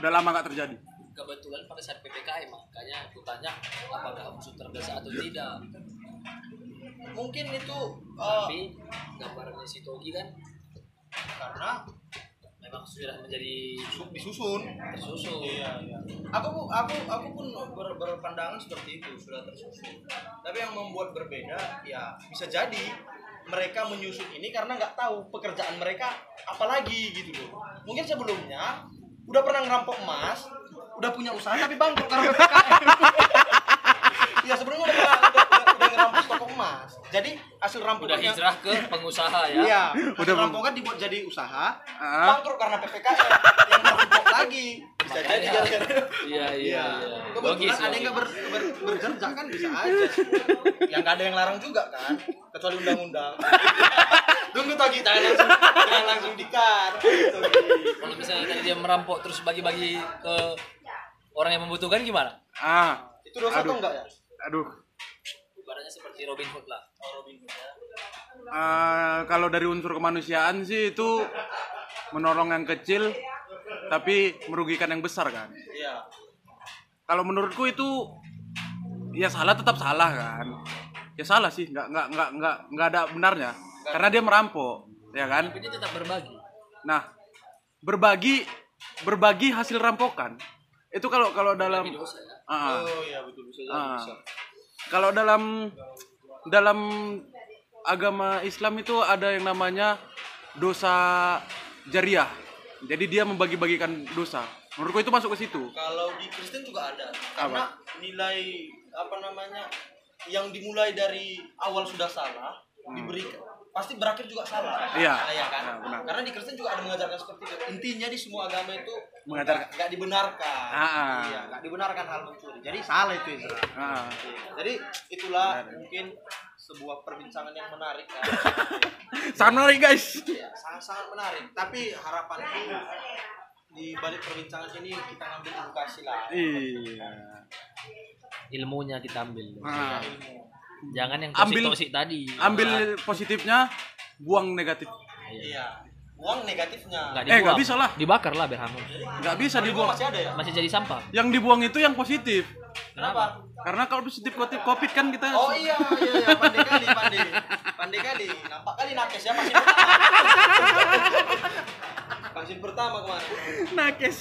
[0.00, 0.76] udah lama nggak terjadi?
[1.10, 3.50] Kebetulan pada saat PPKM makanya aku tanya
[3.92, 5.60] apakah musuh terbiasa atau tidak.
[7.10, 7.80] mungkin itu
[8.14, 8.76] Tapi
[9.18, 10.26] gambarannya si Togi kan.
[11.10, 11.82] karena
[12.70, 13.54] memang sudah menjadi
[13.90, 14.62] su- disusun
[14.94, 15.42] tersusun.
[15.42, 15.98] Iya, iya.
[16.30, 20.06] Aku aku aku pun ber- berpandangan seperti itu sudah tersusun.
[20.46, 22.94] Tapi yang membuat berbeda ya bisa jadi
[23.50, 26.14] mereka menyusun ini karena nggak tahu pekerjaan mereka
[26.46, 27.58] apalagi gitu loh.
[27.82, 28.86] Mungkin sebelumnya
[29.26, 30.46] udah pernah ngerampok emas,
[30.94, 32.30] udah punya usaha tapi bangkrut karena.
[34.40, 36.29] Iya sebelumnya udah pernah udah, udah, udah ngerampok
[36.60, 36.90] emas.
[37.08, 39.60] Jadi hasil Udah rampokannya hijrah ke pengusaha ya.
[39.60, 39.82] Iya,
[40.20, 42.26] Udah udah rampokan dibuat jadi usaha, Ah.
[42.28, 43.30] bangkrut karena PPKM
[43.66, 44.68] yang merampok lagi.
[45.00, 45.50] Bisa jadi Makanya.
[45.50, 47.18] gara-gara Iya iya iya.
[47.32, 47.72] Kebetulan Logis.
[47.74, 50.04] ada yang nggak ber, ber, bekerja kan bisa aja.
[50.86, 52.14] yang nggak ada yang larang juga kan,
[52.52, 53.34] kecuali undang-undang.
[54.50, 56.92] Tunggu Togi, jangan langsung, jangan langsung dikat.
[57.96, 60.34] Kalau misalnya tadi dia merampok terus bagi-bagi ke
[61.32, 62.34] orang yang membutuhkan gimana?
[62.56, 63.64] ah Itu dosa Aduh.
[63.64, 64.04] atau enggak ya?
[64.40, 64.66] aduh
[65.70, 66.82] Ibaratnya seperti Robin Hood lah.
[68.50, 71.22] Ah, kalau dari unsur kemanusiaan sih itu
[72.10, 73.14] menolong yang kecil
[73.86, 76.02] tapi merugikan yang besar kan Iya.
[77.04, 77.86] kalau menurutku itu
[79.14, 80.46] ya salah tetap salah kan
[81.14, 83.50] ya salah sih nggak nggak nggak nggak nggak ada benarnya
[83.84, 86.34] karena dia merampok ya kan Tapi dia tetap berbagi.
[86.82, 87.14] nah
[87.78, 88.42] berbagi
[89.00, 90.34] berbagi hasil rampokan
[90.90, 92.34] itu kalau kalau dalam dosa ya.
[92.44, 93.94] Ah, Oh iya betul bisa jadi Ah.
[93.94, 94.14] bisa.
[94.88, 95.68] Kalau dalam
[96.48, 96.78] dalam
[97.84, 100.00] agama Islam itu ada yang namanya
[100.56, 100.94] dosa
[101.92, 102.28] jariah.
[102.88, 104.40] Jadi dia membagi-bagikan dosa.
[104.80, 105.68] Menurutku itu masuk ke situ.
[105.76, 107.12] Kalau di Kristen juga ada.
[107.36, 109.68] Karena nilai apa namanya
[110.28, 112.56] yang dimulai dari awal sudah salah
[112.96, 114.90] diberikan pasti berakhir juga salah.
[114.92, 115.14] Iya.
[115.14, 115.62] Nah, ya kan?
[115.62, 115.98] Nah, benar.
[116.02, 117.54] Karena di Kristen juga ada mengajarkan seperti itu.
[117.70, 119.68] Intinya di semua agama itu Mengajarkan.
[119.70, 120.58] nggak- dibenarkan.
[120.68, 121.20] Ah, ah.
[121.24, 122.58] Iya, nggak dibenarkan hal mencuri.
[122.60, 123.58] Jadi salah itu Izra.
[123.72, 124.06] Ah.
[124.10, 124.40] Iya.
[124.56, 124.72] Jadi
[125.10, 126.04] itulah mungkin
[126.56, 128.22] sebuah perbincangan yang menarik kan.
[129.38, 131.44] sangat menarik guys Iya, sangat-sangat menarik.
[131.50, 132.62] Tapi harapanku
[133.70, 136.26] di balik perbincangan ini kita ngambil edukasi lah.
[136.28, 137.06] iya
[138.50, 139.46] Ilmunya kita ambil.
[139.62, 139.98] Ah.
[140.00, 140.42] Ilmu.
[140.90, 142.20] Jangan yang Ambil- tadi.
[142.36, 143.68] ambil positifnya
[144.16, 144.88] buang negatif
[145.30, 145.84] Iya.
[146.12, 147.14] Buang negatifnya.
[147.14, 147.88] Nggak Eh, nggak bisa lah.
[147.94, 148.84] Dibakar lah biar hangus.
[149.20, 150.30] nggak bisa gua dibuang masih ada ya?
[150.34, 151.00] Masih jadi sampah.
[151.10, 152.44] yang dibuang itu yang positif
[152.92, 153.40] Kenapa?
[153.58, 157.28] karena kalau positif covid covid kan kita Oh iya, iya, iya, pandai kali, pandai.
[157.74, 158.26] Pandai kali.
[158.42, 159.90] Nampak kali nakes ya vaksin pertama.
[162.36, 163.28] vaksin pertama kemarin.
[163.72, 164.16] nakes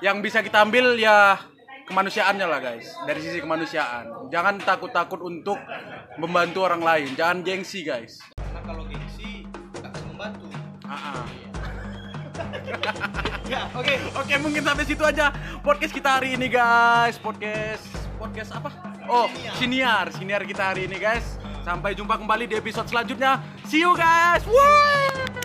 [0.00, 1.38] yang bisa kita ambil ya
[1.84, 5.58] kemanusiaannya lah guys dari sisi kemanusiaan jangan takut-takut untuk
[6.16, 9.44] membantu orang lain jangan gengsi guys Karena kalau gengsi
[9.74, 10.46] nggak akan membantu.
[10.84, 11.24] Ah, ah.
[13.44, 13.92] Ya, oke.
[14.16, 15.28] Oke, mungkin sampai situ aja
[15.60, 17.20] podcast kita hari ini, guys.
[17.20, 17.84] Podcast
[18.16, 18.72] podcast apa?
[19.04, 19.28] Oh,
[19.60, 21.36] siniar, siniar kita hari ini, guys.
[21.60, 23.44] Sampai jumpa kembali di episode selanjutnya.
[23.68, 24.44] See you, guys.
[24.48, 25.43] Woi!